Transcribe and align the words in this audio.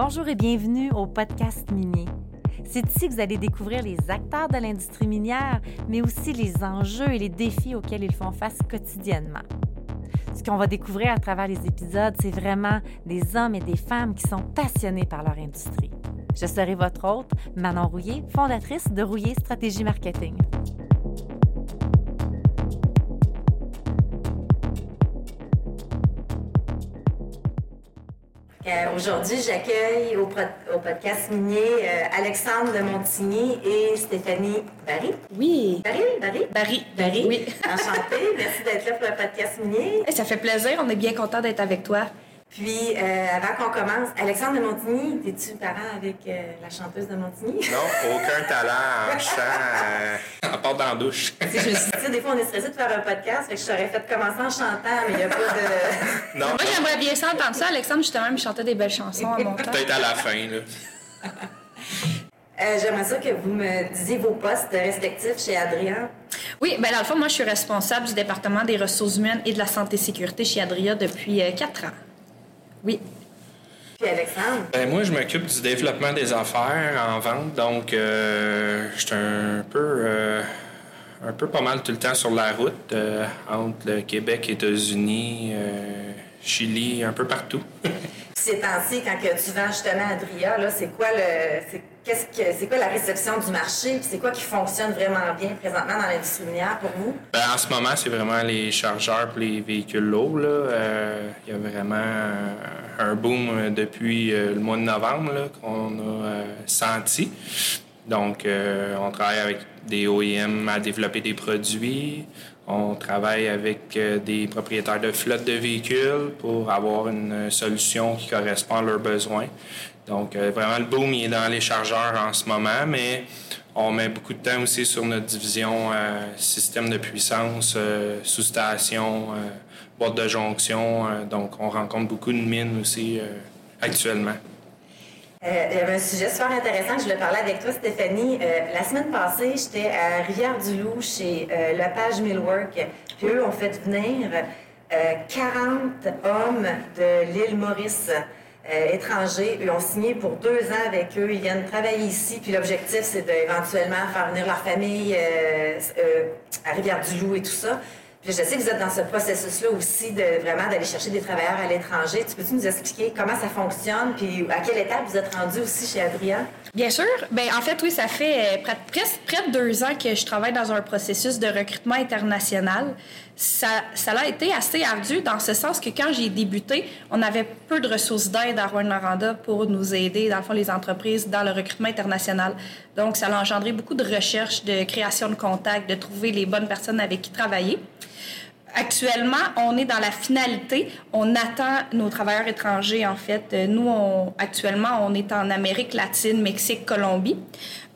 Bonjour 0.00 0.28
et 0.28 0.36
bienvenue 0.36 0.92
au 0.92 1.08
podcast 1.08 1.72
minier. 1.72 2.04
C'est 2.64 2.88
ici 2.88 3.08
que 3.08 3.14
vous 3.14 3.20
allez 3.20 3.36
découvrir 3.36 3.82
les 3.82 3.96
acteurs 4.08 4.46
de 4.46 4.56
l'industrie 4.56 5.08
minière, 5.08 5.60
mais 5.88 6.02
aussi 6.02 6.32
les 6.32 6.62
enjeux 6.62 7.12
et 7.12 7.18
les 7.18 7.28
défis 7.28 7.74
auxquels 7.74 8.04
ils 8.04 8.14
font 8.14 8.30
face 8.30 8.58
quotidiennement. 8.70 9.42
Ce 10.36 10.44
qu'on 10.44 10.56
va 10.56 10.68
découvrir 10.68 11.10
à 11.10 11.18
travers 11.18 11.48
les 11.48 11.66
épisodes, 11.66 12.14
c'est 12.22 12.30
vraiment 12.30 12.78
des 13.06 13.34
hommes 13.34 13.56
et 13.56 13.60
des 13.60 13.76
femmes 13.76 14.14
qui 14.14 14.28
sont 14.28 14.44
passionnés 14.54 15.04
par 15.04 15.24
leur 15.24 15.36
industrie. 15.36 15.90
Je 16.40 16.46
serai 16.46 16.76
votre 16.76 17.04
hôte, 17.04 17.32
Manon 17.56 17.88
Rouillé, 17.88 18.22
fondatrice 18.32 18.88
de 18.92 19.02
Rouillé 19.02 19.34
Stratégie 19.34 19.82
Marketing. 19.82 20.36
Euh, 28.68 28.94
aujourd'hui, 28.94 29.38
j'accueille 29.44 30.14
au, 30.16 30.26
podcast 30.26 31.30
minier 31.30 31.58
euh, 31.58 32.18
Alexandre 32.18 32.70
de 32.72 32.80
Montigny 32.80 33.58
et 33.64 33.96
Stéphanie 33.96 34.62
Barry. 34.86 35.14
Oui. 35.38 35.80
Barry, 35.82 36.02
Barry? 36.20 36.46
Barry. 36.52 36.86
Barry. 36.94 37.24
Oui. 37.26 37.46
Enchantée. 37.64 38.28
Merci 38.36 38.62
d'être 38.64 38.86
là 38.86 38.92
pour 38.96 39.08
le 39.08 39.16
podcast 39.16 39.58
minier. 39.64 40.02
ça 40.10 40.24
fait 40.24 40.36
plaisir. 40.36 40.82
On 40.84 40.88
est 40.90 40.96
bien 40.96 41.14
content 41.14 41.40
d'être 41.40 41.60
avec 41.60 41.82
toi. 41.82 42.08
Puis, 42.50 42.94
euh, 42.96 43.26
avant 43.36 43.54
qu'on 43.56 43.70
commence, 43.70 44.08
Alexandre 44.20 44.54
de 44.58 44.64
Montigny, 44.64 45.20
es-tu 45.28 45.56
parent 45.56 45.96
avec 45.96 46.16
euh, 46.26 46.52
la 46.62 46.70
chanteuse 46.70 47.06
de 47.06 47.14
Montigny? 47.14 47.60
Non, 47.70 48.14
aucun 48.16 48.42
talent 48.48 49.14
en 49.14 49.18
chant, 49.18 49.36
euh, 49.38 50.16
à 50.42 50.58
part 50.58 50.74
dans 50.74 50.86
la 50.86 50.94
douche. 50.94 51.34
je 51.40 51.46
me 51.46 51.74
suis 51.74 51.90
dit, 52.06 52.10
des 52.10 52.20
fois, 52.20 52.32
on 52.34 52.38
est 52.38 52.44
stressé 52.44 52.70
de 52.70 52.74
faire 52.74 52.90
un 52.96 53.00
podcast, 53.00 53.48
fait 53.48 53.54
que 53.54 53.60
je 53.60 53.66
t'aurais 53.66 53.88
fait 53.88 54.04
commencer 54.08 54.40
en 54.40 54.50
chantant, 54.50 54.98
mais 55.06 55.12
il 55.12 55.16
n'y 55.16 55.22
a 55.22 55.28
pas 55.28 55.36
de... 55.36 56.38
non, 56.38 56.46
Moi, 56.46 56.58
j'aimerais 56.74 56.96
bien 56.96 57.14
ça 57.14 57.28
entendre 57.28 57.54
ça. 57.54 57.66
Alexandre, 57.66 58.00
justement, 58.00 58.26
il 58.32 58.38
chantait 58.38 58.64
des 58.64 58.74
belles 58.74 58.90
chansons 58.90 59.32
à 59.32 59.38
mon 59.38 59.54
temps. 59.54 59.70
Peut-être 59.70 59.94
à 59.94 60.00
la 60.00 60.14
fin, 60.14 60.34
là. 60.34 60.60
Euh, 62.60 62.76
j'aimerais 62.82 63.04
ça 63.04 63.18
que 63.18 63.28
vous 63.28 63.52
me 63.52 63.88
disiez 63.94 64.18
vos 64.18 64.32
postes 64.32 64.72
respectifs 64.72 65.38
chez 65.38 65.56
Adrien. 65.56 66.10
Oui, 66.60 66.76
bien 66.80 66.90
dans 66.90 66.98
le 66.98 67.04
fond, 67.04 67.16
moi, 67.16 67.28
je 67.28 67.34
suis 67.34 67.44
responsable 67.44 68.08
du 68.08 68.14
département 68.14 68.64
des 68.64 68.76
ressources 68.76 69.16
humaines 69.16 69.40
et 69.46 69.52
de 69.52 69.58
la 69.58 69.68
santé 69.68 69.94
et 69.94 69.96
sécurité 69.96 70.44
chez 70.44 70.60
Adria 70.60 70.96
depuis 70.96 71.40
quatre 71.56 71.84
ans. 71.84 71.92
Oui. 72.84 73.00
Puis 73.98 74.08
Alexandre? 74.08 74.66
Ben, 74.72 74.88
moi, 74.88 75.02
je 75.02 75.12
m'occupe 75.12 75.46
du 75.46 75.60
développement 75.60 76.12
des 76.12 76.32
affaires 76.32 77.04
en 77.08 77.18
vente, 77.18 77.54
donc 77.54 77.92
euh, 77.92 78.88
je 78.94 79.06
suis 79.06 79.14
un 79.14 79.64
peu, 79.68 79.78
euh, 79.78 80.42
un 81.26 81.32
peu 81.32 81.48
pas 81.48 81.60
mal 81.60 81.82
tout 81.82 81.92
le 81.92 81.98
temps 81.98 82.14
sur 82.14 82.30
la 82.30 82.52
route 82.52 82.92
euh, 82.92 83.26
entre 83.50 83.86
le 83.86 84.02
Québec, 84.02 84.48
États-Unis, 84.48 85.52
Chili, 86.40 87.02
un 87.02 87.12
peu 87.12 87.26
partout. 87.26 87.62
ces 88.36 88.60
temps-ci, 88.60 89.02
quand 89.04 89.18
tu 89.20 89.50
vends 89.50 89.66
justement 89.66 90.04
à 90.08 90.12
Adria, 90.12 90.70
c'est 90.70 90.96
quoi 90.96 91.08
le, 91.14 91.78
qu'est-ce 92.08 92.24
que, 92.26 92.58
c'est 92.58 92.66
quoi 92.66 92.78
la 92.78 92.88
réception 92.88 93.34
du 93.38 93.52
marché, 93.52 93.98
c'est 94.00 94.18
quoi 94.18 94.30
qui 94.30 94.40
fonctionne 94.40 94.92
vraiment 94.92 95.34
bien 95.38 95.50
présentement 95.60 95.98
dans 96.00 96.08
l'industrie 96.08 96.46
minière 96.46 96.78
pour 96.80 96.90
vous? 96.96 97.14
Ben, 97.32 97.40
en 97.54 97.58
ce 97.58 97.68
moment, 97.68 97.94
c'est 97.96 98.08
vraiment 98.08 98.42
les 98.42 98.72
chargeurs 98.72 99.28
pour 99.28 99.40
les 99.40 99.60
véhicules 99.60 100.00
lourds. 100.00 100.38
Euh, 100.40 101.30
il 101.46 101.52
y 101.52 101.56
a 101.56 101.58
vraiment 101.58 101.96
un 102.98 103.14
boom 103.14 103.74
depuis 103.74 104.32
euh, 104.32 104.54
le 104.54 104.60
mois 104.60 104.78
de 104.78 104.82
novembre 104.82 105.50
qu'on 105.60 105.98
a 105.98 106.24
euh, 106.24 106.44
senti. 106.64 107.30
Donc, 108.06 108.46
on 108.46 109.10
travaille 109.10 109.40
avec 109.40 109.58
des 109.86 110.06
OEM 110.06 110.66
à 110.66 110.80
développer 110.80 111.20
des 111.20 111.34
produits. 111.34 112.24
On 112.70 112.94
travaille 112.96 113.48
avec 113.48 113.96
euh, 113.96 114.18
des 114.18 114.46
propriétaires 114.46 115.00
de 115.00 115.10
flottes 115.10 115.46
de 115.46 115.54
véhicules 115.54 116.32
pour 116.38 116.70
avoir 116.70 117.08
une 117.08 117.50
solution 117.50 118.14
qui 118.14 118.28
correspond 118.28 118.76
à 118.76 118.82
leurs 118.82 118.98
besoins. 118.98 119.46
Donc, 120.08 120.34
euh, 120.34 120.50
vraiment, 120.50 120.78
le 120.78 120.84
boom 120.84 121.12
il 121.14 121.24
est 121.26 121.28
dans 121.28 121.50
les 121.50 121.60
chargeurs 121.60 122.14
en 122.26 122.32
ce 122.32 122.48
moment, 122.48 122.86
mais 122.86 123.24
on 123.74 123.92
met 123.92 124.08
beaucoup 124.08 124.32
de 124.32 124.38
temps 124.38 124.62
aussi 124.62 124.84
sur 124.84 125.04
notre 125.04 125.26
division 125.26 125.92
euh, 125.92 126.20
système 126.36 126.88
de 126.88 126.98
puissance, 126.98 127.76
sous-station, 128.24 129.28
boîte 129.98 130.16
de 130.16 130.26
jonction. 130.26 131.06
donc, 131.30 131.60
on 131.60 131.68
rencontre 131.68 132.08
beaucoup 132.08 132.32
de 132.32 132.38
mines 132.38 132.80
aussi 132.80 133.20
actuellement. 133.80 134.34
Euh, 135.44 135.68
il 135.70 135.78
y 135.78 135.80
avait 135.80 135.94
un 135.94 135.98
sujet 136.00 136.28
super 136.28 136.50
intéressant 136.50 136.94
que 136.94 136.98
je 136.98 137.04
voulais 137.04 137.16
parler 137.16 137.38
avec 137.38 137.60
toi, 137.60 137.70
Stéphanie. 137.70 138.38
Euh, 138.42 138.72
la 138.74 138.82
semaine 138.82 139.10
passée, 139.12 139.52
j'étais 139.54 139.88
à 139.90 140.24
Rivière-du-Loup 140.24 141.00
chez 141.00 141.46
euh, 141.50 141.72
Lepage 141.74 142.20
Millwork. 142.20 142.86
Puis 143.18 143.28
eux 143.28 143.44
ont 143.44 143.52
fait 143.52 143.80
venir 143.84 144.30
40 144.90 146.06
hommes 146.24 146.66
de 146.96 147.32
l'île 147.32 147.56
Maurice. 147.56 148.10
Étrangers. 148.92 149.58
Ils 149.60 149.70
ont 149.70 149.80
signé 149.80 150.14
pour 150.14 150.32
deux 150.36 150.70
ans 150.70 150.86
avec 150.86 151.16
eux. 151.16 151.30
Ils 151.30 151.40
viennent 151.40 151.64
travailler 151.66 152.04
ici. 152.04 152.40
Puis 152.42 152.52
l'objectif, 152.52 153.00
c'est 153.02 153.22
d'éventuellement 153.22 154.06
faire 154.12 154.28
venir 154.30 154.46
leur 154.46 154.58
famille 154.58 155.16
à 156.64 156.72
Rivière-du-Loup 156.74 157.36
et 157.36 157.42
tout 157.42 157.50
ça 157.50 157.80
je 158.26 158.32
sais 158.32 158.56
que 158.56 158.62
vous 158.62 158.68
êtes 158.68 158.80
dans 158.80 158.90
ce 158.90 159.02
processus-là 159.02 159.70
aussi 159.70 160.12
de 160.12 160.42
vraiment 160.42 160.68
d'aller 160.68 160.84
chercher 160.84 161.10
des 161.10 161.20
travailleurs 161.20 161.58
à 161.64 161.68
l'étranger. 161.68 162.24
Tu 162.28 162.34
peux-tu 162.34 162.54
nous 162.54 162.66
expliquer 162.66 163.12
comment 163.16 163.38
ça 163.40 163.48
fonctionne, 163.48 164.14
puis 164.16 164.44
à 164.50 164.60
quelle 164.60 164.78
étape 164.78 165.06
vous 165.06 165.16
êtes 165.16 165.34
rendu 165.34 165.60
aussi 165.60 165.86
chez 165.86 166.02
Adrien? 166.02 166.46
Bien 166.74 166.90
sûr. 166.90 167.04
Ben 167.30 167.46
en 167.56 167.62
fait, 167.62 167.80
oui, 167.82 167.90
ça 167.90 168.08
fait 168.08 168.58
euh, 168.58 168.72
presque 168.92 169.20
près 169.26 169.46
de 169.46 169.52
deux 169.52 169.84
ans 169.84 169.94
que 169.94 170.14
je 170.14 170.26
travaille 170.26 170.52
dans 170.52 170.72
un 170.72 170.82
processus 170.82 171.38
de 171.38 171.46
recrutement 171.46 171.94
international. 171.94 172.94
Ça, 173.36 173.68
ça 173.94 174.12
a 174.18 174.26
été 174.26 174.52
assez 174.52 174.82
ardu 174.82 175.20
dans 175.20 175.38
ce 175.38 175.54
sens 175.54 175.78
que 175.78 175.90
quand 175.90 176.12
j'ai 176.12 176.28
débuté, 176.28 176.88
on 177.12 177.22
avait 177.22 177.46
peu 177.68 177.78
de 177.78 177.86
ressources 177.86 178.28
d'aide 178.30 178.58
à 178.58 178.66
Rouen-Noranda 178.66 179.34
pour 179.34 179.66
nous 179.66 179.94
aider, 179.94 180.28
dans 180.28 180.38
le 180.38 180.42
fond, 180.42 180.54
les 180.54 180.70
entreprises 180.70 181.28
dans 181.28 181.44
le 181.44 181.52
recrutement 181.52 181.88
international. 181.88 182.56
Donc, 182.96 183.16
ça 183.16 183.28
a 183.28 183.40
engendré 183.40 183.70
beaucoup 183.70 183.94
de 183.94 184.02
recherches, 184.02 184.64
de 184.64 184.82
création 184.82 185.28
de 185.28 185.36
contacts, 185.36 185.88
de 185.88 185.94
trouver 185.94 186.32
les 186.32 186.46
bonnes 186.46 186.66
personnes 186.66 186.98
avec 186.98 187.22
qui 187.22 187.30
travailler. 187.30 187.78
Actuellement, 188.74 189.36
on 189.56 189.76
est 189.76 189.84
dans 189.84 189.98
la 189.98 190.10
finalité. 190.10 190.88
On 191.12 191.34
attend 191.34 191.86
nos 191.92 192.08
travailleurs 192.08 192.48
étrangers, 192.48 193.06
en 193.06 193.16
fait. 193.16 193.44
Euh, 193.52 193.66
nous, 193.66 193.88
on, 193.88 194.34
actuellement, 194.38 195.06
on 195.06 195.14
est 195.14 195.32
en 195.32 195.50
Amérique 195.50 195.94
latine, 195.94 196.40
Mexique, 196.42 196.84
Colombie. 196.84 197.36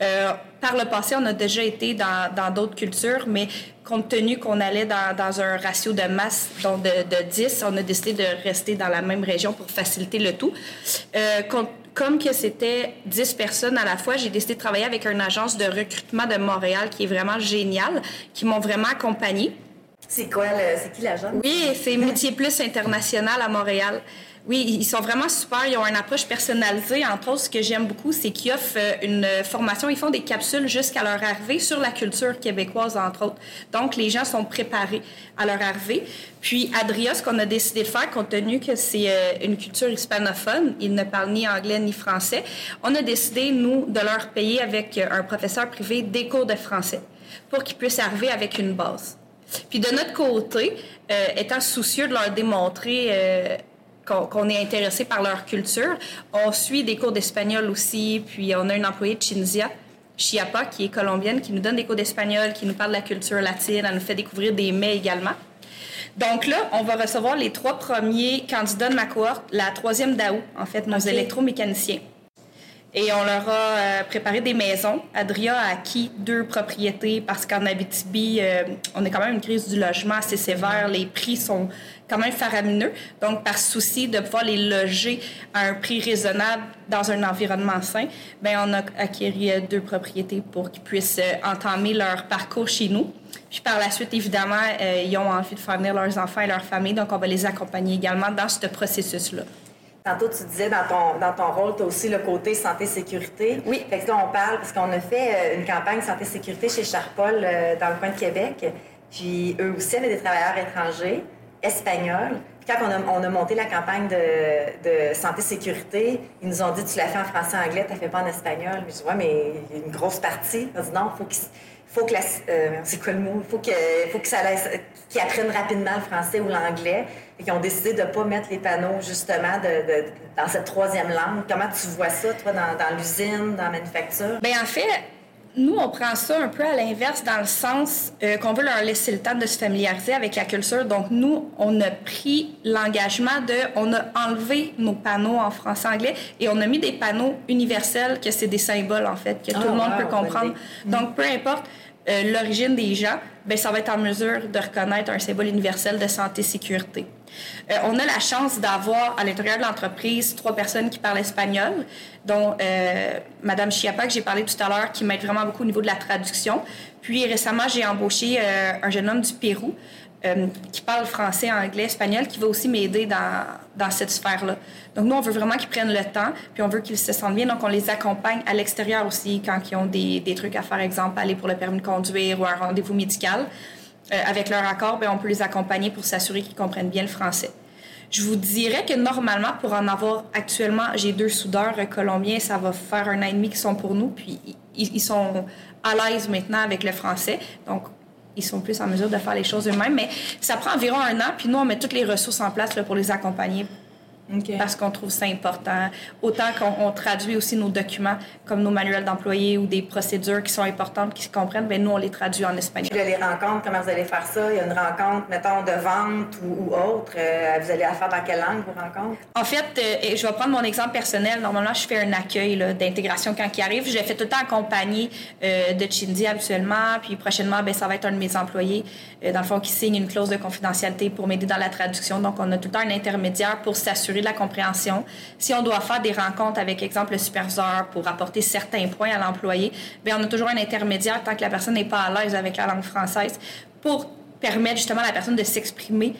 Euh, 0.03 0.33
par 0.61 0.77
le 0.77 0.85
passé, 0.85 1.15
on 1.19 1.27
a 1.27 1.33
déjà 1.33 1.63
été 1.63 1.95
dans 1.95 2.55
d'autres 2.55 2.77
cultures, 2.77 3.25
mais 3.27 3.49
compte 3.85 4.09
tenu 4.09 4.39
qu'on 4.39 4.61
allait 4.61 4.87
dans, 4.87 5.41
un 5.41 5.57
ratio 5.57 5.93
de 5.93 6.03
masse 6.03 6.51
donc 6.63 6.83
de, 6.83 6.89
de, 6.89 7.23
10, 7.31 7.65
on 7.69 7.77
a 7.77 7.83
décidé 7.83 8.13
de 8.13 8.43
rester 8.45 8.75
dans 8.75 8.89
la 8.89 9.03
même 9.03 9.25
région 9.25 9.53
pour 9.53 9.69
faciliter 9.71 10.19
le 10.19 10.33
tout. 10.35 10.53
Euh, 11.17 11.43
comme 11.95 12.19
que 12.19 12.33
c'était 12.33 12.95
10 13.07 13.35
personnes 13.35 13.77
à 13.77 13.85
la 13.85 13.97
fois, 13.97 14.17
j'ai 14.17 14.31
décidé 14.31 14.55
de 14.55 14.61
travailler 14.61 14.85
avec 14.85 15.05
une 15.05 15.21
agence 15.21 15.57
de 15.57 15.65
recrutement 15.65 16.27
de 16.27 16.37
Montréal 16.37 16.89
qui 16.91 17.05
est 17.05 17.07
vraiment 17.07 17.39
géniale, 17.39 18.01
qui 18.33 18.45
m'ont 18.45 18.61
vraiment 18.61 18.89
accompagnée. 18.89 19.53
C'est 20.15 20.31
quoi, 20.31 20.45
c'est 20.77 20.93
qui 20.93 21.01
l'agent? 21.01 21.33
Oui, 21.43 21.73
c'est 21.83 21.97
Métier 21.97 22.33
Plus 22.33 22.61
International 22.61 23.41
à 23.41 23.49
Montréal. 23.49 24.03
Oui, 24.47 24.63
ils 24.79 24.85
sont 24.85 25.01
vraiment 25.01 25.31
super. 25.31 25.65
Ils 25.67 25.79
ont 25.79 25.87
une 25.87 25.97
approche 25.97 26.27
personnalisée. 26.27 27.03
Entre 27.07 27.29
autres, 27.29 27.41
ce 27.41 27.49
que 27.49 27.63
j'aime 27.63 27.87
beaucoup, 27.87 28.13
c'est 28.13 28.31
qu'ils 28.31 28.53
offrent 28.53 28.77
euh, 28.77 28.93
une 29.03 29.27
formation. 29.43 29.89
Ils 29.89 29.97
font 29.97 30.11
des 30.11 30.21
capsules 30.21 30.69
jusqu'à 30.69 31.03
leur 31.03 31.23
arrivée 31.23 31.59
sur 31.59 31.81
la 31.81 31.93
culture 31.93 32.39
québécoise, 32.39 32.95
entre 32.99 33.25
autres. 33.25 33.37
Donc, 33.73 33.97
les 33.97 34.11
gens 34.11 34.27
sont 34.27 34.45
préparés 34.45 35.01
à 35.39 35.47
leur 35.47 35.63
arrivée. 35.63 36.05
Puis, 36.43 36.71
Adria, 36.79 37.15
ce 37.15 37.23
qu'on 37.23 37.39
a 37.39 37.47
décidé 37.47 37.83
de 37.83 37.89
faire, 37.89 38.11
compte 38.11 38.29
tenu 38.29 38.61
que 38.61 38.77
c'est 38.77 39.09
euh, 39.09 39.33
une 39.43 39.57
culture 39.57 39.89
hispanophone, 39.89 40.75
ils 40.79 40.93
ne 40.93 41.05
parlent 41.05 41.31
ni 41.31 41.49
anglais 41.49 41.79
ni 41.79 41.95
français, 41.95 42.45
on 42.83 42.95
a 42.95 43.01
décidé, 43.01 43.51
nous, 43.51 43.87
de 43.89 44.01
leur 44.01 44.29
payer 44.29 44.61
avec 44.61 44.99
euh, 44.99 45.07
un 45.11 45.23
professeur 45.23 45.71
privé 45.71 46.03
des 46.03 46.29
cours 46.29 46.45
de 46.45 46.55
français 46.57 47.01
pour 47.49 47.65
qu'ils 47.65 47.79
puissent 47.79 47.99
arriver 47.99 48.29
avec 48.29 48.59
une 48.59 48.75
base. 48.75 49.17
Puis 49.71 49.81
de 49.81 49.91
notre 49.91 50.13
côté, 50.13 50.77
euh, 51.11 51.27
étant 51.37 51.61
soucieux 51.61 52.09
de 52.09 52.13
leur 52.13 52.31
démontrer 52.31 53.09
euh, 53.11 53.57
qu'on 54.05 54.49
est 54.49 54.61
intéressé 54.61 55.05
par 55.05 55.23
leur 55.23 55.45
culture, 55.45 55.97
on 56.33 56.53
suit 56.53 56.85
des 56.85 56.97
cours 56.97 57.13
d'espagnol 57.13 57.71
aussi, 57.71 58.23
puis 58.27 58.55
on 58.57 58.69
a 58.69 58.75
une 58.75 58.87
employée 58.87 59.15
de 59.15 59.23
Chinzia, 59.23 59.71
Chiapa, 60.17 60.67
qui 60.67 60.85
est 60.85 60.89
colombienne, 60.89 61.41
qui 61.41 61.53
nous 61.53 61.61
donne 61.61 61.77
des 61.77 61.85
cours 61.85 61.97
d'espagnol, 61.97 62.53
qui 62.53 62.67
nous 62.67 62.75
parle 62.75 62.91
de 62.91 62.97
la 62.97 63.03
culture 63.03 63.41
latine, 63.41 63.85
elle 63.87 63.95
nous 63.95 64.01
fait 64.01 64.15
découvrir 64.15 64.53
des 64.53 64.73
mets 64.73 64.97
également. 64.97 65.33
Donc 66.17 66.47
là, 66.47 66.69
on 66.73 66.83
va 66.83 66.97
recevoir 66.97 67.37
les 67.37 67.51
trois 67.51 67.79
premiers 67.79 68.45
candidats 68.49 68.91
de 68.91 68.95
ma 68.95 69.07
cohorte, 69.07 69.45
la 69.51 69.71
troisième 69.71 70.15
d'AOU, 70.15 70.43
en 70.59 70.67
fait, 70.67 70.87
nos 70.87 70.99
électromécaniciens. 70.99 72.01
Et 72.95 73.11
on 73.11 73.25
leur 73.25 73.49
a 73.49 73.53
euh, 73.53 74.03
préparé 74.05 74.43
des 74.43 74.53
maisons. 74.53 75.01
Adria 75.15 75.57
a 75.57 75.73
acquis 75.73 76.11
deux 76.19 76.45
propriétés 76.45 77.23
parce 77.23 77.47
qu'en 77.47 77.65
Abitibi, 77.65 78.39
euh, 78.43 78.65
on 78.95 79.03
a 79.03 79.09
quand 79.09 79.21
même 79.21 79.37
une 79.37 79.41
crise 79.41 79.67
du 79.67 79.81
logement 79.81 80.17
assez 80.17 80.37
sévère. 80.37 80.89
Les 80.89 81.07
prix 81.07 81.39
sont 81.39 81.71
quand 82.07 82.19
même 82.19 82.33
faramineux. 82.33 82.93
Donc, 83.23 83.45
par 83.45 83.57
souci 83.57 84.09
de 84.09 84.21
pouvoir 84.21 84.45
les 84.45 84.69
loger 84.69 85.21
à 85.55 85.69
un 85.69 85.75
prix 85.75 86.01
raisonnable 86.01 86.65
dans 86.91 87.11
un 87.11 87.23
environnement 87.23 87.81
sain, 87.81 88.09
ben 88.43 88.59
on 88.67 88.75
a 88.75 88.83
acquis 88.99 89.51
euh, 89.51 89.61
deux 89.61 89.81
propriétés 89.81 90.43
pour 90.53 90.71
qu'ils 90.71 90.83
puissent 90.83 91.21
entamer 91.43 91.95
leur 91.95 92.25
parcours 92.25 92.69
chez 92.69 92.91
nous. 92.91 93.11
Puis 93.49 93.63
par 93.63 93.79
la 93.79 93.91
suite, 93.91 94.13
évidemment, 94.13 94.57
ils 95.07 95.17
ont 95.17 95.31
envie 95.31 95.55
de 95.55 95.61
faire 95.61 95.79
venir 95.79 95.95
leurs 95.95 96.19
enfants 96.19 96.43
et 96.43 96.47
leurs 96.47 96.65
familles, 96.65 96.95
donc 96.95 97.11
on 97.13 97.17
va 97.17 97.27
les 97.27 97.47
accompagner 97.47 97.95
également 97.95 98.31
dans 98.31 98.49
ce 98.49 98.67
processus-là. 98.67 99.45
Tantôt, 100.05 100.29
tu 100.29 100.43
disais 100.45 100.69
dans 100.69 100.85
ton, 100.89 101.19
dans 101.21 101.33
ton 101.33 101.53
rôle, 101.53 101.77
tu 101.77 101.83
as 101.83 101.87
aussi 101.87 102.09
le 102.09 102.19
côté 102.19 102.55
santé-sécurité. 102.55 103.63
Oui. 103.67 103.87
Fait 103.89 104.01
que 104.01 104.09
là, 104.09 104.27
on 104.27 104.33
parle, 104.33 104.57
parce 104.57 104.73
qu'on 104.73 104.91
a 104.91 104.99
fait 104.99 105.35
euh, 105.35 105.59
une 105.59 105.65
campagne 105.65 106.01
santé-sécurité 106.01 106.69
chez 106.69 106.83
Charpol 106.83 107.41
euh, 107.45 107.77
dans 107.77 107.89
le 107.91 107.95
coin 107.95 108.09
de 108.09 108.19
Québec. 108.19 108.67
Puis 109.13 109.57
eux 109.61 109.75
aussi 109.77 109.97
avaient 109.97 110.09
des 110.09 110.19
travailleurs 110.19 110.59
étrangers, 110.59 111.23
espagnols. 111.63 112.41
Puis 112.59 112.75
quand 112.75 112.85
on 112.85 112.91
a, 112.91 113.13
on 113.13 113.23
a 113.23 113.29
monté 113.29 113.55
la 113.55 113.67
campagne 113.67 114.09
de, 114.09 115.11
de 115.11 115.15
santé-sécurité, 115.15 116.21
ils 116.43 116.49
nous 116.49 116.63
ont 116.63 116.73
dit 116.73 116.85
Tu 116.85 116.99
l'as 116.99 117.07
fait 117.07 117.19
en 117.19 117.25
français-anglais, 117.25 117.85
tu 117.87 117.93
l'as 117.93 118.01
fait 118.01 118.09
pas 118.09 118.23
en 118.23 118.27
espagnol. 118.27 118.83
Mais 118.85 118.91
je 118.91 118.97
dis 118.97 119.05
Ouais, 119.07 119.15
mais 119.15 119.53
il 119.71 119.77
y 119.79 119.83
a 119.83 119.85
une 119.87 119.93
grosse 119.93 120.19
partie. 120.19 120.69
On 120.77 120.83
dit 120.83 120.91
Non, 120.93 121.11
il 121.15 121.19
faut 121.19 121.25
qu'ils 121.25 121.43
faut 121.93 122.07
que 122.07 122.13
la, 122.13 122.21
euh, 122.49 122.81
c'est 122.85 123.03
quoi 123.03 123.13
le 123.13 123.21
mot? 123.21 123.43
Faut 123.51 123.59
que, 123.59 123.71
faut 124.11 124.19
que 124.19 124.29
ça 124.29 124.43
laisse, 124.43 124.69
qu'ils 125.09 125.21
apprennent 125.21 125.51
rapidement 125.51 125.97
le 125.97 126.03
français 126.03 126.41
ou 126.41 126.49
l'anglais 126.49 127.05
et 127.39 127.45
qu'ils 127.45 127.53
ont 127.53 127.61
décidé 127.61 127.93
de 127.93 128.05
pas 128.05 128.25
mettre 128.25 128.49
les 128.51 128.59
panneaux 128.59 129.01
justement 129.01 129.59
de, 129.59 129.87
de, 129.87 130.05
dans 130.37 130.49
cette 130.49 130.65
troisième 130.65 131.09
langue. 131.09 131.45
Comment 131.49 131.69
tu 131.69 131.87
vois 131.89 132.09
ça, 132.09 132.33
toi, 132.35 132.53
dans, 132.53 132.77
dans 132.79 132.97
l'usine, 132.97 133.57
dans 133.57 133.65
la 133.65 133.71
manufacture? 133.71 134.41
Bien, 134.41 134.63
en 134.63 134.67
fait, 134.67 134.89
nous, 135.57 135.77
on 135.77 135.89
prend 135.91 136.15
ça 136.15 136.43
un 136.43 136.49
peu 136.49 136.65
à 136.65 136.75
l'inverse 136.75 137.23
dans 137.25 137.39
le 137.39 137.47
sens 137.47 138.13
euh, 138.23 138.39
qu'on 138.39 138.55
veut 138.55 138.65
leur 138.65 138.83
laisser 138.83 139.13
le 139.13 139.19
temps 139.19 139.35
de 139.35 139.45
se 139.45 139.59
familiariser 139.59 140.15
avec 140.15 140.35
la 140.35 140.45
culture. 140.45 140.85
Donc, 140.85 141.11
nous, 141.11 141.51
on 141.59 141.79
a 141.81 141.91
pris 141.91 142.55
l'engagement 142.65 143.41
de... 143.47 143.55
On 143.77 143.93
a 143.93 144.05
enlevé 144.27 144.73
nos 144.79 144.95
panneaux 144.95 145.37
en 145.37 145.51
français-anglais 145.51 146.15
et 146.41 146.49
on 146.49 146.59
a 146.61 146.67
mis 146.67 146.79
des 146.79 146.93
panneaux 146.93 147.35
universels 147.49 148.19
que 148.21 148.31
c'est 148.31 148.47
des 148.47 148.59
symboles, 148.59 149.07
en 149.07 149.17
fait, 149.17 149.43
que 149.47 149.53
tout 149.53 149.61
Ah, 149.63 149.67
le 149.67 149.73
monde 149.73 149.91
wow, 149.91 149.99
peut 149.99 150.17
comprendre. 150.17 150.55
Donc, 150.87 151.15
peu 151.15 151.25
importe 151.25 151.65
euh, 152.09 152.33
l'origine 152.33 152.75
des 152.75 152.95
gens, 152.95 153.19
ben, 153.45 153.59
ça 153.59 153.71
va 153.71 153.81
être 153.81 153.93
en 153.93 153.99
mesure 153.99 154.49
de 154.49 154.59
reconnaître 154.59 155.11
un 155.11 155.19
symbole 155.19 155.49
universel 155.49 155.99
de 155.99 156.07
santé-sécurité. 156.07 157.07
Euh, 157.71 157.75
on 157.85 157.99
a 157.99 158.05
la 158.05 158.19
chance 158.19 158.61
d'avoir 158.61 159.17
à 159.19 159.25
l'intérieur 159.25 159.59
de 159.59 159.63
l'entreprise 159.63 160.35
trois 160.35 160.55
personnes 160.55 160.91
qui 160.91 160.99
parlent 160.99 161.19
espagnol, 161.19 161.87
dont 162.25 162.57
euh, 162.61 163.19
Madame 163.43 163.71
Chiapa, 163.71 164.07
que 164.07 164.13
j'ai 164.13 164.23
parlé 164.23 164.45
tout 164.45 164.63
à 164.63 164.69
l'heure, 164.69 164.93
qui 164.93 165.05
m'aide 165.05 165.23
vraiment 165.23 165.45
beaucoup 165.45 165.63
au 165.63 165.67
niveau 165.67 165.81
de 165.81 165.87
la 165.87 165.97
traduction. 165.97 166.63
Puis 167.01 167.27
récemment, 167.27 167.69
j'ai 167.69 167.85
embauché 167.85 168.39
euh, 168.39 168.73
un 168.83 168.91
jeune 168.91 169.09
homme 169.09 169.21
du 169.21 169.33
Pérou 169.33 169.75
euh, 170.25 170.47
qui 170.71 170.81
parle 170.83 171.05
français, 171.05 171.51
anglais, 171.51 171.85
espagnol, 171.85 172.29
qui 172.29 172.39
va 172.39 172.47
aussi 172.47 172.69
m'aider 172.69 173.07
dans, 173.07 173.45
dans 173.77 173.91
cette 173.91 174.11
sphère-là. 174.11 174.57
Donc 174.95 175.07
nous, 175.07 175.17
on 175.17 175.21
veut 175.21 175.33
vraiment 175.33 175.57
qu'ils 175.57 175.69
prennent 175.69 175.93
le 175.93 176.05
temps, 176.05 176.33
puis 176.55 176.63
on 176.63 176.69
veut 176.69 176.81
qu'ils 176.81 176.99
se 176.99 177.13
sentent 177.13 177.35
bien. 177.35 177.47
Donc 177.47 177.63
on 177.65 177.69
les 177.69 177.91
accompagne 177.91 178.43
à 178.47 178.55
l'extérieur 178.55 179.05
aussi 179.05 179.43
quand 179.45 179.59
ils 179.71 179.75
ont 179.75 179.87
des, 179.87 180.21
des 180.21 180.35
trucs 180.37 180.55
à 180.55 180.63
faire, 180.63 180.79
exemple 180.79 181.19
aller 181.19 181.35
pour 181.35 181.49
le 181.49 181.57
permis 181.57 181.81
de 181.81 181.87
conduire 181.87 182.41
ou 182.41 182.45
un 182.45 182.55
rendez-vous 182.55 182.95
médical. 182.95 183.47
Euh, 184.13 184.17
avec 184.27 184.51
leur 184.51 184.65
accord, 184.67 184.99
ben, 184.99 185.11
on 185.11 185.17
peut 185.17 185.29
les 185.29 185.41
accompagner 185.41 185.91
pour 185.91 186.05
s'assurer 186.05 186.43
qu'ils 186.43 186.55
comprennent 186.55 186.91
bien 186.91 187.03
le 187.03 187.09
français. 187.09 187.51
Je 188.11 188.23
vous 188.23 188.37
dirais 188.37 188.85
que 188.85 188.93
normalement, 188.93 189.55
pour 189.61 189.73
en 189.73 189.89
avoir 189.89 190.25
actuellement, 190.35 190.89
j'ai 190.97 191.13
deux 191.13 191.31
soudeurs 191.31 191.75
colombiens, 191.89 192.39
ça 192.39 192.59
va 192.59 192.73
faire 192.73 193.09
un 193.09 193.23
an 193.23 193.27
et 193.27 193.33
demi 193.33 193.49
qu'ils 193.49 193.59
sont 193.59 193.75
pour 193.75 193.95
nous, 193.95 194.09
puis 194.09 194.39
ils, 194.77 195.01
sont 195.01 195.47
à 195.83 195.95
l'aise 195.95 196.29
maintenant 196.29 196.59
avec 196.59 196.85
le 196.85 196.93
français. 196.93 197.39
Donc, 197.67 197.85
ils 198.37 198.45
sont 198.45 198.61
plus 198.61 198.79
en 198.83 198.87
mesure 198.87 199.09
de 199.09 199.17
faire 199.17 199.35
les 199.35 199.45
choses 199.45 199.67
eux-mêmes. 199.67 199.95
Mais 199.95 200.11
ça 200.43 200.59
prend 200.59 200.75
environ 200.75 200.99
un 200.99 201.19
an, 201.21 201.33
puis 201.39 201.49
nous, 201.49 201.57
on 201.57 201.65
met 201.65 201.79
toutes 201.79 201.95
les 201.95 202.05
ressources 202.05 202.41
en 202.43 202.51
place 202.51 202.75
pour 202.87 202.95
les 202.95 203.11
accompagner 203.11 203.67
Parce 204.59 204.77
qu'on 204.77 204.91
trouve 204.91 205.11
ça 205.11 205.27
important. 205.27 205.91
Autant 206.23 206.53
qu'on 206.59 206.87
on 206.87 206.91
traduit 206.93 207.37
aussi 207.37 207.57
nos 207.57 207.69
documents, 207.69 208.17
comme 208.47 208.63
nos 208.63 208.71
manuels 208.71 209.05
d'employés 209.05 209.59
ou 209.59 209.67
des 209.67 209.83
procédures 209.83 210.43
qui 210.43 210.53
sont 210.53 210.63
importantes, 210.63 211.13
qui 211.13 211.25
se 211.25 211.29
comprennent, 211.29 211.67
bien, 211.67 211.79
nous, 211.79 211.91
on 211.91 211.99
les 211.99 212.11
traduit 212.11 212.45
en 212.45 212.57
espagnol. 212.57 212.91
Puis 212.91 213.05
les 213.05 213.17
rencontres, 213.17 213.63
comment 213.65 213.81
vous 213.83 213.91
allez 213.91 214.05
faire 214.05 214.25
ça? 214.25 214.51
Il 214.51 214.57
y 214.57 214.61
a 214.61 214.65
une 214.65 214.73
rencontre, 214.73 215.27
mettons, 215.29 215.63
de 215.63 215.73
vente 215.73 216.39
ou, 216.43 216.71
ou 216.71 216.75
autre. 216.75 217.13
Euh, 217.17 217.59
vous 217.61 217.71
allez 217.71 217.83
la 217.83 217.93
faire 217.93 218.09
dans 218.09 218.23
quelle 218.25 218.41
langue, 218.41 218.65
vos 218.65 218.81
rencontres? 218.81 219.21
En 219.35 219.45
fait, 219.45 219.65
euh, 219.79 220.17
je 220.17 220.27
vais 220.27 220.33
prendre 220.33 220.51
mon 220.51 220.63
exemple 220.63 220.93
personnel. 220.93 221.41
Normalement, 221.41 221.75
je 221.75 221.87
fais 221.87 221.99
un 221.99 222.13
accueil 222.13 222.57
d'intégration 222.79 223.35
quand 223.35 223.51
il 223.57 223.61
arrive. 223.61 223.87
Je 223.87 223.99
le 223.99 224.05
fais 224.05 224.15
tout 224.15 224.25
le 224.25 224.31
temps 224.31 224.41
accompagné 224.41 225.11
euh, 225.43 225.73
de 225.75 225.93
Chindi 225.93 226.27
habituellement. 226.27 226.99
Puis 227.03 227.17
prochainement, 227.17 227.63
ben, 227.63 227.75
ça 227.75 227.87
va 227.87 227.97
être 227.97 228.07
un 228.07 228.13
de 228.13 228.19
mes 228.19 228.35
employés, 228.37 228.85
euh, 229.25 229.33
dans 229.33 229.41
le 229.41 229.47
fond, 229.47 229.61
qui 229.61 229.73
signe 229.73 229.97
une 229.97 230.09
clause 230.09 230.31
de 230.31 230.37
confidentialité 230.37 231.11
pour 231.11 231.27
m'aider 231.27 231.47
dans 231.47 231.59
la 231.59 231.69
traduction. 231.69 232.19
Donc, 232.19 232.37
on 232.39 232.51
a 232.53 232.57
tout 232.57 232.69
le 232.69 232.73
temps 232.73 232.87
un 232.87 232.91
intermédiaire 232.91 233.61
pour 233.63 233.77
s'assurer 233.77 234.12
de 234.21 234.27
la 234.27 234.33
compréhension. 234.33 235.05
Si 235.39 235.55
on 235.55 235.63
doit 235.63 235.81
faire 235.81 236.01
des 236.01 236.13
rencontres 236.13 236.61
avec, 236.61 236.83
exemple, 236.83 237.13
le 237.13 237.19
superviseur 237.19 237.89
pour 237.91 238.07
apporter 238.07 238.43
certains 238.43 238.89
points 238.89 239.11
à 239.11 239.19
l'employé, 239.19 239.73
bien, 240.05 240.19
on 240.21 240.23
a 240.23 240.27
toujours 240.27 240.49
un 240.49 240.57
intermédiaire 240.57 241.23
tant 241.23 241.35
que 241.35 241.41
la 241.41 241.51
personne 241.51 241.75
n'est 241.75 241.85
pas 241.85 242.03
à 242.03 242.23
l'aise 242.23 242.35
avec 242.35 242.57
la 242.57 242.67
langue 242.67 242.83
française 242.83 243.39
pour 243.81 244.11
permettre 244.41 244.77
justement 244.77 245.01
à 245.01 245.07
la 245.07 245.13
personne 245.13 245.37
de 245.37 245.45
s'exprimer 245.45 246.15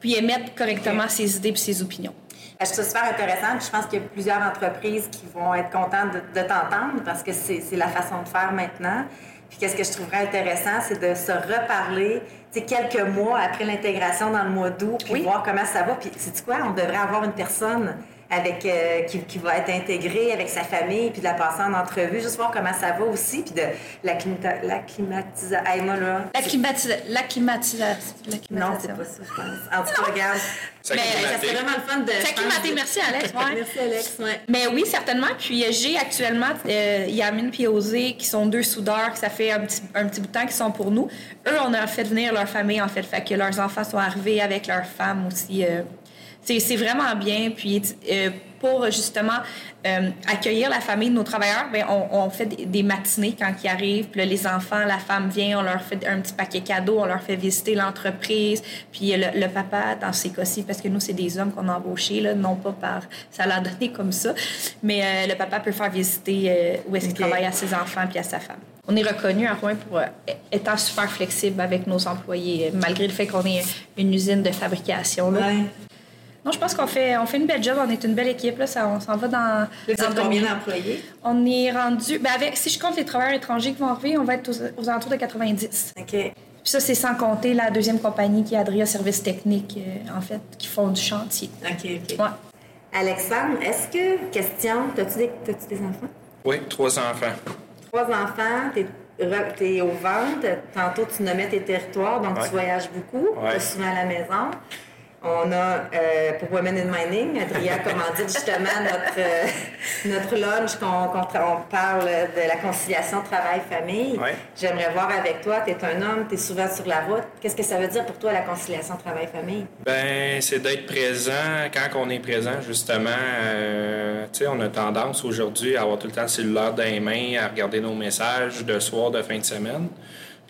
puis 0.00 0.16
émettre 0.16 0.54
correctement 0.54 1.08
ses 1.08 1.36
idées 1.36 1.50
et 1.50 1.56
ses 1.56 1.80
opinions. 1.80 2.14
Je 2.60 2.66
trouve 2.66 2.84
ça 2.84 2.84
super 2.84 3.04
intéressant. 3.04 3.56
puis 3.56 3.66
Je 3.66 3.70
pense 3.70 3.86
qu'il 3.86 4.00
y 4.00 4.02
a 4.02 4.08
plusieurs 4.08 4.42
entreprises 4.42 5.08
qui 5.10 5.26
vont 5.32 5.54
être 5.54 5.70
contentes 5.70 6.14
de, 6.34 6.40
t'entendre 6.40 7.02
parce 7.04 7.22
que 7.22 7.32
c'est 7.32 7.76
la 7.76 7.88
façon 7.88 8.22
de 8.22 8.28
faire 8.28 8.52
maintenant. 8.52 9.04
Puis 9.52 9.58
qu'est-ce 9.60 9.76
que 9.76 9.84
je 9.84 9.92
trouverais 9.92 10.22
intéressant, 10.22 10.80
c'est 10.80 10.98
de 10.98 11.14
se 11.14 11.30
reparler, 11.30 12.22
tu 12.50 12.60
sais, 12.60 12.64
quelques 12.64 13.06
mois 13.06 13.38
après 13.40 13.64
l'intégration 13.64 14.30
dans 14.30 14.44
le 14.44 14.48
mois 14.50 14.70
d'août, 14.70 15.02
puis 15.04 15.12
Oui. 15.12 15.22
voir 15.24 15.42
comment 15.42 15.66
ça 15.66 15.82
va. 15.82 15.92
Puis 15.96 16.10
c'est 16.16 16.42
quoi, 16.42 16.56
on 16.64 16.70
devrait 16.70 16.96
avoir 16.96 17.22
une 17.24 17.32
personne 17.32 17.96
avec 18.32 18.64
euh, 18.64 19.02
qui, 19.02 19.20
qui 19.20 19.38
va 19.38 19.58
être 19.58 19.68
intégrée 19.70 20.32
avec 20.32 20.48
sa 20.48 20.62
famille, 20.62 21.10
puis 21.10 21.20
de 21.20 21.26
la 21.26 21.34
passer 21.34 21.62
en 21.62 21.74
entrevue, 21.74 22.20
juste 22.20 22.36
voir 22.36 22.50
comment 22.50 22.72
ça 22.72 22.92
va 22.92 23.04
aussi, 23.04 23.42
puis 23.42 23.52
de. 23.54 23.60
Hey, 25.64 25.80
moi, 25.82 25.96
là, 25.96 26.24
La 26.34 26.40
climatisa- 26.40 26.96
la 27.08 27.22
climatisation. 27.22 28.14
la 28.28 28.36
Non, 28.58 28.72
c'est 28.80 28.88
climatisation. 28.88 28.96
pas 28.96 29.04
ça, 29.04 29.22
je 29.22 29.34
pense. 29.34 29.78
En 29.78 29.82
tout 29.84 30.02
cas, 30.02 30.10
regarde. 30.12 30.38
Ça 30.84 30.94
Mais 30.96 31.00
Ça 31.02 31.38
serait 31.40 31.54
vraiment 31.54 31.76
le 31.76 31.82
fun 31.92 32.00
de. 32.00 32.10
S'acclimater, 32.10 32.70
de- 32.70 32.74
merci 32.74 32.98
Alex. 33.00 33.24
Ouais. 33.32 33.54
Merci, 33.54 33.78
Alex. 33.78 34.12
Ouais. 34.18 34.40
Mais 34.48 34.66
oui, 34.66 34.84
certainement. 34.86 35.28
Puis 35.38 35.62
euh, 35.64 35.68
j'ai 35.70 35.96
actuellement 35.96 36.48
euh, 36.68 37.06
Yamine 37.08 37.52
et 37.58 37.68
Osé, 37.68 38.14
qui 38.18 38.26
sont 38.26 38.46
deux 38.46 38.62
soudeurs, 38.64 39.12
que 39.12 39.18
ça 39.18 39.30
fait 39.30 39.52
un 39.52 39.60
petit, 39.60 39.82
un 39.94 40.06
petit 40.06 40.20
bout 40.20 40.26
de 40.26 40.32
temps 40.32 40.40
qu'ils 40.42 40.50
sont 40.52 40.72
pour 40.72 40.90
nous. 40.90 41.08
Eux, 41.46 41.56
on 41.64 41.72
a 41.74 41.86
fait 41.86 42.02
venir 42.04 42.32
leur 42.32 42.48
famille, 42.48 42.80
en 42.82 42.88
fait. 42.88 43.02
Fait 43.04 43.22
que 43.22 43.34
leurs 43.34 43.60
enfants 43.60 43.84
sont 43.84 43.98
arrivés 43.98 44.40
avec 44.40 44.66
leurs 44.66 44.86
femmes 44.86 45.26
aussi. 45.28 45.64
euh. 45.64 45.82
C'est 46.42 46.76
vraiment 46.76 47.14
bien. 47.14 47.50
Puis 47.50 47.82
euh, 48.10 48.30
pour 48.60 48.84
justement 48.86 49.38
euh, 49.86 50.10
accueillir 50.30 50.70
la 50.70 50.80
famille 50.80 51.10
de 51.10 51.14
nos 51.14 51.22
travailleurs, 51.22 51.66
ben, 51.72 51.84
on, 51.88 52.24
on 52.24 52.30
fait 52.30 52.46
des, 52.46 52.82
matinées 52.82 53.34
quand 53.38 53.52
ils 53.62 53.68
arrivent. 53.68 54.06
Puis 54.06 54.20
là, 54.20 54.26
les 54.26 54.46
enfants, 54.46 54.84
la 54.86 54.98
femme 54.98 55.28
vient, 55.28 55.58
on 55.58 55.62
leur 55.62 55.82
fait 55.82 56.06
un 56.06 56.20
petit 56.20 56.32
paquet 56.32 56.60
cadeau, 56.60 57.00
on 57.00 57.06
leur 57.06 57.22
fait 57.22 57.36
visiter 57.36 57.74
l'entreprise. 57.74 58.62
Puis 58.92 59.12
le, 59.16 59.40
le 59.40 59.48
papa, 59.48 59.96
dans 60.00 60.12
ces 60.12 60.30
cas-ci, 60.30 60.62
parce 60.62 60.80
que 60.80 60.88
nous, 60.88 61.00
c'est 61.00 61.12
des 61.12 61.38
hommes 61.38 61.52
qu'on 61.52 61.68
a 61.68 61.74
embauchés, 61.74 62.20
là, 62.20 62.34
non 62.34 62.56
pas 62.56 62.72
par... 62.72 63.02
Ça 63.30 63.46
l'a 63.46 63.60
donné 63.60 63.90
comme 63.90 64.12
ça. 64.12 64.34
Mais 64.82 65.02
euh, 65.02 65.26
le 65.28 65.34
papa 65.34 65.60
peut 65.60 65.72
faire 65.72 65.90
visiter 65.90 66.80
où 66.88 66.96
est-ce 66.96 67.06
qu'il 67.06 67.14
travaille 67.14 67.44
à 67.44 67.52
ses 67.52 67.74
enfants 67.74 68.06
puis 68.08 68.18
à 68.18 68.22
sa 68.22 68.38
femme. 68.38 68.58
On 68.88 68.96
est 68.96 69.02
reconnu 69.02 69.46
à 69.46 69.54
Rouen 69.54 69.76
pour 69.76 69.98
euh, 69.98 70.06
étant 70.50 70.76
super 70.76 71.08
flexible 71.08 71.60
avec 71.60 71.86
nos 71.86 72.08
employés, 72.08 72.72
malgré 72.74 73.06
le 73.06 73.12
fait 73.12 73.28
qu'on 73.28 73.44
est 73.44 73.62
une 73.96 74.12
usine 74.12 74.42
de 74.42 74.50
fabrication. 74.50 75.30
Là. 75.30 75.46
Ouais. 75.46 75.64
Non, 76.44 76.50
je 76.50 76.58
pense 76.58 76.74
qu'on 76.74 76.86
fait, 76.88 77.16
on 77.16 77.26
fait 77.26 77.36
une 77.36 77.46
belle 77.46 77.62
job. 77.62 77.76
On 77.84 77.88
est 77.90 78.02
une 78.04 78.14
belle 78.14 78.28
équipe. 78.28 78.58
Là, 78.58 78.66
ça, 78.66 78.88
on 78.88 78.98
s'en 79.00 79.16
va 79.16 79.28
dans. 79.28 79.68
Vous 79.88 79.94
dans 79.94 80.04
êtes 80.10 80.18
combien 80.20 80.42
d'employés? 80.42 81.02
On 81.22 81.46
est 81.46 81.70
rendu. 81.70 82.18
Ben 82.18 82.30
avec, 82.34 82.56
si 82.56 82.68
je 82.68 82.78
compte 82.80 82.96
les 82.96 83.04
travailleurs 83.04 83.34
étrangers 83.34 83.72
qui 83.72 83.78
vont 83.80 83.88
arriver, 83.88 84.18
on 84.18 84.24
va 84.24 84.34
être 84.34 84.48
aux, 84.48 84.80
aux 84.82 84.88
alentours 84.88 85.10
de 85.10 85.16
90. 85.16 85.94
OK. 85.98 86.06
Puis 86.10 86.70
ça, 86.70 86.80
c'est 86.80 86.94
sans 86.94 87.14
compter 87.14 87.54
la 87.54 87.70
deuxième 87.70 87.98
compagnie 88.00 88.44
qui 88.44 88.54
est 88.54 88.58
Adria 88.58 88.86
Services 88.86 89.22
Techniques, 89.22 89.78
euh, 89.78 90.16
en 90.16 90.20
fait, 90.20 90.40
qui 90.58 90.68
font 90.68 90.88
du 90.88 91.00
chantier. 91.00 91.50
OK, 91.64 91.70
OK. 91.84 92.18
Ouais. 92.18 92.26
Alexandre, 92.92 93.58
est-ce 93.62 93.88
que, 93.88 94.30
question, 94.30 94.74
t'as-tu 94.94 95.18
des, 95.18 95.30
t'as-tu 95.44 95.66
des 95.74 95.80
enfants? 95.80 96.08
Oui, 96.44 96.56
trois 96.68 96.98
enfants. 96.98 97.32
Trois 97.90 98.04
enfants, 98.04 98.70
t'es, 98.74 98.86
re- 99.20 99.54
t'es 99.56 99.80
aux 99.80 99.88
ventes, 99.88 100.46
tantôt 100.74 101.06
tu 101.16 101.22
nommais 101.22 101.48
tes 101.48 101.62
territoires, 101.62 102.20
donc 102.20 102.36
Ouais. 102.36 102.44
tu 102.44 102.50
voyages 102.50 102.88
beaucoup, 102.90 103.40
Ouais. 103.40 103.54
t'es 103.54 103.60
souvent 103.60 103.90
à 103.90 103.94
la 103.94 104.04
maison. 104.04 104.50
On 105.24 105.52
a, 105.52 105.84
euh, 105.94 106.32
pour 106.40 106.52
Women 106.52 106.78
in 106.78 106.84
Mining, 106.86 107.40
Adria 107.40 107.78
commandite 107.78 108.26
justement 108.26 108.64
notre, 108.82 109.18
euh, 109.18 109.46
notre 110.06 110.36
lunch 110.36 110.74
qu'on, 110.80 110.86
on 110.86 111.60
parle 111.70 112.06
de 112.06 112.48
la 112.48 112.56
conciliation 112.56 113.22
travail-famille. 113.22 114.18
Ouais. 114.18 114.34
J'aimerais 114.60 114.90
voir 114.92 115.10
avec 115.16 115.40
toi, 115.42 115.60
tu 115.64 115.70
es 115.70 115.84
un 115.84 116.02
homme, 116.02 116.26
tu 116.28 116.34
es 116.34 116.38
souvent 116.38 116.68
sur 116.68 116.86
la 116.86 117.02
route. 117.02 117.22
Qu'est-ce 117.40 117.54
que 117.54 117.62
ça 117.62 117.78
veut 117.78 117.86
dire 117.86 118.04
pour 118.04 118.18
toi 118.18 118.32
la 118.32 118.40
conciliation 118.40 118.96
travail-famille? 118.96 119.66
Ben, 119.86 120.40
c'est 120.42 120.58
d'être 120.58 120.86
présent 120.86 121.70
quand 121.72 122.00
on 122.00 122.10
est 122.10 122.18
présent, 122.18 122.60
justement. 122.66 123.10
Euh, 123.10 124.26
tu 124.32 124.40
sais, 124.40 124.46
on 124.48 124.60
a 124.60 124.68
tendance 124.68 125.24
aujourd'hui 125.24 125.76
à 125.76 125.82
avoir 125.82 126.00
tout 126.00 126.08
le 126.08 126.12
temps 126.12 126.22
le 126.22 126.28
cellulaire 126.28 126.72
dans 126.72 126.82
les 126.82 126.98
mains, 126.98 127.38
à 127.40 127.46
regarder 127.46 127.80
nos 127.80 127.94
messages 127.94 128.64
de 128.64 128.80
soir, 128.80 129.12
de 129.12 129.22
fin 129.22 129.38
de 129.38 129.44
semaine. 129.44 129.88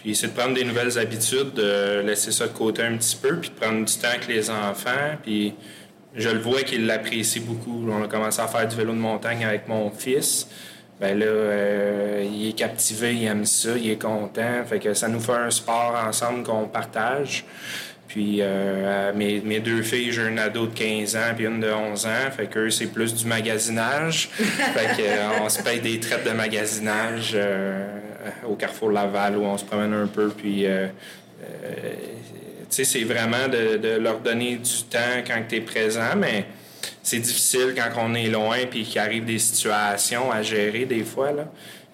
Puis 0.03 0.17
c'est 0.17 0.29
de 0.29 0.33
prendre 0.33 0.55
des 0.55 0.65
nouvelles 0.65 0.99
habitudes, 0.99 1.55
de 1.55 2.01
laisser 2.05 2.33
ça 2.33 2.49
de 2.49 2.53
côté 2.53 2.83
un 2.83 2.97
petit 2.97 3.17
peu, 3.17 3.37
puis 3.37 3.51
de 3.51 3.55
prendre 3.55 3.85
du 3.85 3.95
temps 3.95 4.09
avec 4.09 4.27
les 4.27 4.51
enfants. 4.51 5.17
Puis 5.23 5.55
je 6.17 6.29
le 6.29 6.41
vois 6.41 6.63
qu'il 6.63 6.87
l'apprécie 6.87 7.41
beaucoup. 7.41 7.89
On 7.89 8.03
a 8.03 8.09
commencé 8.09 8.41
à 8.41 8.49
faire 8.49 8.67
du 8.67 8.75
vélo 8.75 8.93
de 8.93 8.99
montagne 8.99 9.45
avec 9.45 9.69
mon 9.69 9.91
fils. 9.91 10.49
Ben 11.01 11.19
là, 11.19 11.27
euh, 11.27 12.25
il 12.33 12.49
est 12.49 12.53
captivé, 12.53 13.15
il 13.15 13.25
aime 13.27 13.45
ça, 13.45 13.71
il 13.77 13.91
est 13.91 14.03
content. 14.03 14.65
Fait 14.69 14.81
que 14.81 14.93
ça 14.93 15.09
nous 15.09 15.21
fait 15.21 15.33
un 15.33 15.51
sport 15.51 16.01
ensemble 16.07 16.43
qu'on 16.43 16.67
partage. 16.67 17.45
Puis 18.09 18.39
euh, 18.41 19.13
mes, 19.15 19.41
mes, 19.41 19.61
deux 19.61 19.83
filles, 19.83 20.13
j'ai 20.13 20.27
une 20.27 20.39
ado 20.39 20.67
de 20.67 20.75
15 20.75 21.17
ans 21.17 21.33
puis 21.35 21.47
une 21.47 21.61
de 21.61 21.73
11 21.73 22.07
ans. 22.07 22.31
Fait 22.37 22.47
qu'eux, 22.47 22.71
c'est 22.71 22.87
plus 22.87 23.15
du 23.15 23.25
magasinage. 23.25 24.29
fait 24.37 25.03
qu'on 25.41 25.49
se 25.49 25.63
paye 25.63 25.81
des 25.81 25.99
traites 25.99 26.25
de 26.25 26.33
magasinage 26.33 27.37
au 28.49 28.55
Carrefour 28.55 28.91
Laval 28.91 29.37
où 29.37 29.43
on 29.43 29.59
se 29.59 29.65
promène 29.65 29.93
un 29.95 30.07
peu. 30.07 30.29
Puis 30.29 30.67
c'est 32.69 33.05
vraiment 33.05 33.49
de, 33.49 33.99
leur 33.99 34.21
donner 34.21 34.57
du 34.57 34.83
temps 34.91 35.23
quand 35.27 35.43
tu 35.49 35.57
es 35.57 35.61
présent, 35.61 36.17
mais 36.17 36.47
c'est 37.03 37.19
difficile 37.19 37.75
quand 37.77 37.91
on 37.99 38.15
est 38.15 38.29
loin 38.29 38.59
puis 38.71 38.85
qu'il 38.85 39.01
arrive 39.01 39.25
des 39.25 39.39
situations 39.39 40.31
à 40.31 40.43
gérer 40.43 40.85
des 40.85 41.05
fois. 41.05 41.33
Là. 41.33 41.49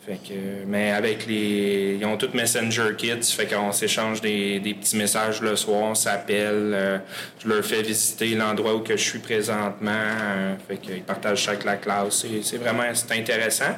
Fait 0.08 0.16
que, 0.16 0.64
mais 0.66 0.92
avec 0.92 1.26
les. 1.26 1.98
Ils 2.00 2.06
ont 2.06 2.16
tous 2.16 2.32
Messenger 2.32 2.94
Kids, 2.96 3.24
fait 3.24 3.46
qu'on 3.46 3.72
s'échange 3.72 4.22
des, 4.22 4.58
petits 4.80 4.96
messages 4.96 5.42
le 5.42 5.54
soir, 5.54 5.82
on 5.82 5.94
s'appelle. 5.94 6.72
Euh, 6.72 6.98
je 7.38 7.46
leur 7.46 7.62
fais 7.62 7.82
visiter 7.82 8.34
l'endroit 8.34 8.74
où 8.74 8.80
que 8.80 8.96
je 8.96 9.02
suis 9.02 9.18
présentement. 9.18 9.90
Euh, 9.92 10.54
fait 10.66 10.78
qu'ils 10.78 11.02
partagent 11.02 11.42
chaque 11.42 11.62
la 11.64 11.76
classe. 11.76 12.24
C'est, 12.42 12.56
vraiment 12.56 12.84
intéressant, 12.84 13.76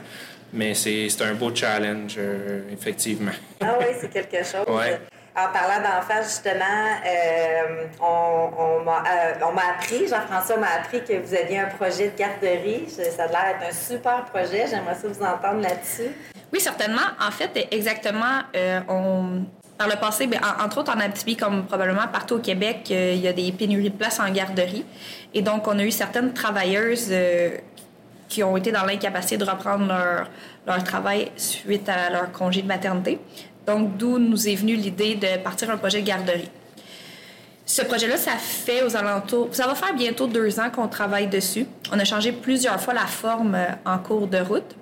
mais 0.53 0.75
c'est, 0.75 1.09
un 1.23 1.35
beau 1.35 1.55
challenge, 1.55 2.17
euh, 2.19 2.63
effectivement. 2.73 3.33
Ah 3.61 3.77
oui, 3.79 3.87
c'est 4.01 4.11
quelque 4.11 4.45
chose. 4.45 4.67
Ouais. 4.69 5.01
En 5.37 5.53
parlant 5.53 5.81
d'enfants, 5.81 6.23
justement, 6.23 6.99
euh, 7.07 7.87
on, 8.01 8.51
euh, 8.51 9.47
on 9.49 9.53
m'a 9.53 9.63
appris, 9.71 10.09
Jean-François 10.09 10.57
m'a 10.57 10.75
appris 10.81 11.05
que 11.05 11.21
vous 11.21 11.35
aviez 11.35 11.61
un 11.61 11.67
projet 11.67 12.09
de 12.09 12.19
garderie. 12.19 12.89
Ça 12.89 13.25
a 13.25 13.27
l'air 13.29 13.59
d'être 13.61 13.71
un 13.71 13.73
super 13.73 14.25
projet. 14.25 14.67
J'aimerais 14.69 14.97
ça 14.97 15.07
vous 15.07 15.23
entendre 15.23 15.63
là-dessus. 15.63 16.11
Oui, 16.53 16.61
certainement. 16.61 17.07
En 17.21 17.31
fait, 17.31 17.69
exactement, 17.71 18.41
euh, 18.57 18.81
on, 18.89 19.45
par 19.79 19.89
le 19.89 19.97
passé, 20.01 20.27
bien, 20.27 20.41
entre 20.61 20.79
autres 20.79 20.93
en 20.95 20.99
Abitibi, 20.99 21.37
comme 21.37 21.65
probablement 21.65 22.09
partout 22.13 22.35
au 22.35 22.41
Québec, 22.41 22.91
il 22.91 23.21
y 23.21 23.29
a 23.29 23.33
des 23.33 23.53
pénuries 23.53 23.91
de 23.91 23.97
places 23.97 24.19
en 24.19 24.31
garderie. 24.31 24.85
Et 25.33 25.43
donc, 25.43 25.69
on 25.69 25.79
a 25.79 25.85
eu 25.85 25.93
certaines 25.93 26.33
travailleuses 26.33 27.15
qui 28.31 28.43
ont 28.43 28.57
été 28.57 28.73
dans 28.73 28.87
l'incapacité 28.87 29.37
de 29.37 29.45
reprendre 29.45 29.87
leur, 29.87 30.31
leur 30.67 30.83
travail 30.85 31.31
suite 31.37 31.89
à 31.91 32.09
leur 32.09 32.33
congé 32.33 32.63
de 32.63 32.69
maternité. 32.69 33.19
Donc, 33.67 33.99
d'où 33.99 34.19
nous 34.19 34.49
est 34.49 34.55
venue 34.55 34.77
l'idée 34.77 35.17
de 35.17 35.37
partir 35.43 35.71
un 35.71 35.77
projet 35.77 36.01
de 36.01 36.07
garderie. 36.07 36.49
Ce 37.67 37.83
projet-là, 37.83 38.17
ça 38.17 38.33
fait 38.33 38.83
aux 38.83 38.97
alentours, 38.97 39.49
ça 39.53 39.67
va 39.67 39.75
faire 39.75 39.95
bientôt 39.95 40.27
deux 40.27 40.59
ans 40.59 40.71
qu'on 40.75 40.89
travaille 40.89 41.29
dessus. 41.29 41.67
On 41.93 41.99
a 41.99 42.05
changé 42.05 42.33
plusieurs 42.33 42.81
fois 42.81 42.95
la 42.95 43.07
forme 43.07 43.55
euh, 43.55 43.67
en 43.85 43.99
cours 43.99 44.27
de 44.27 44.39
route. 44.39 44.75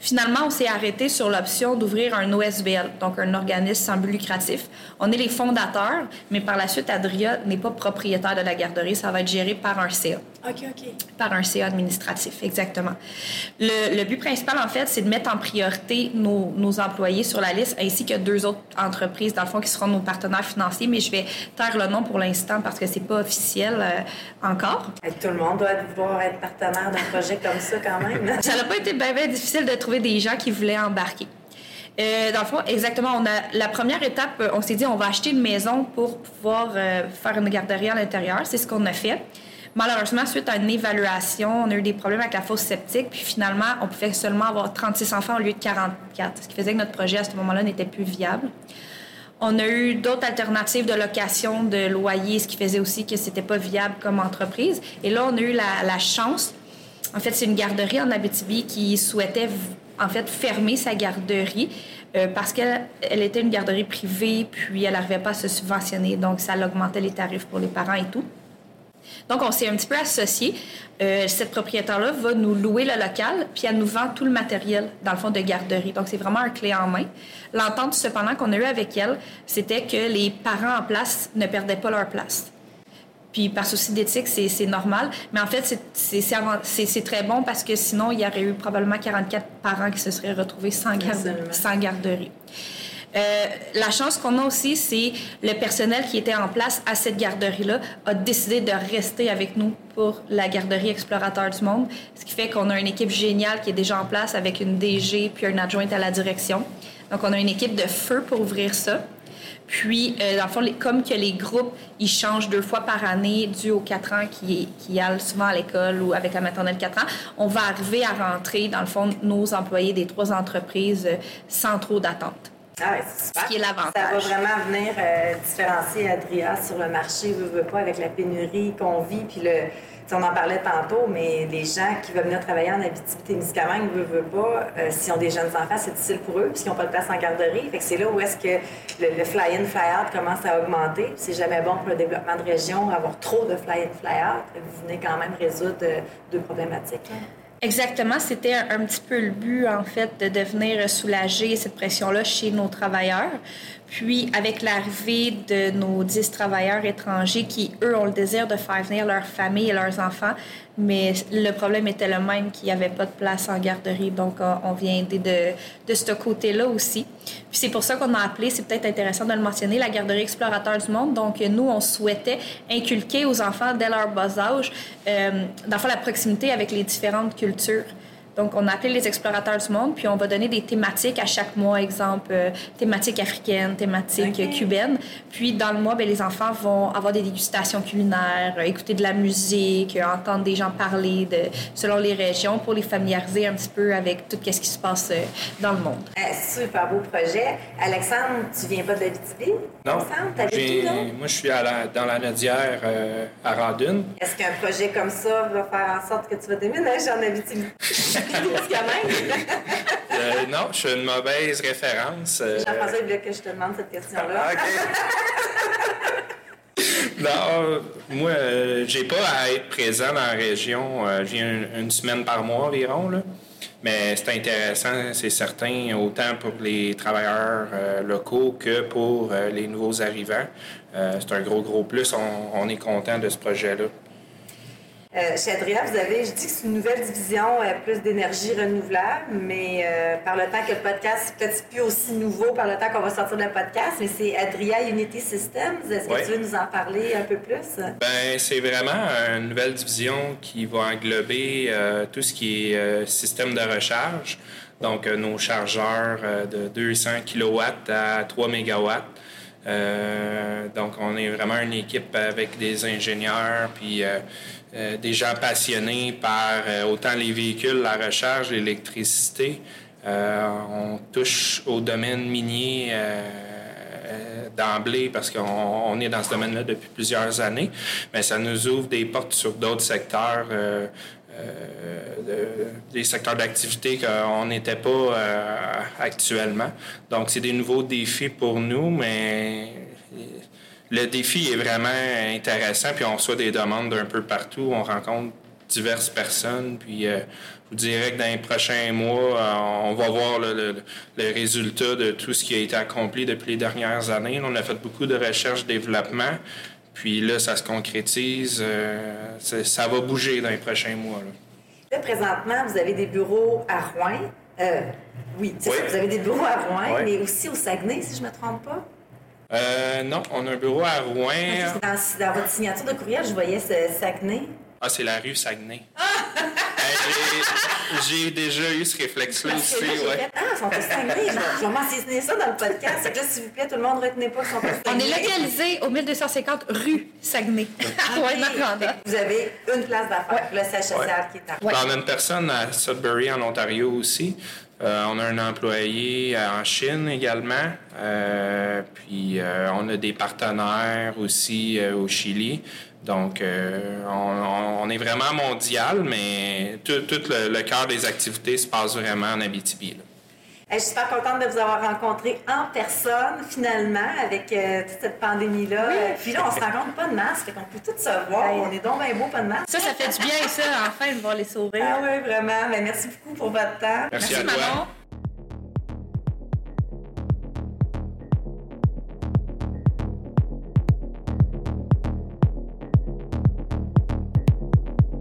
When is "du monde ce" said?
101.50-102.24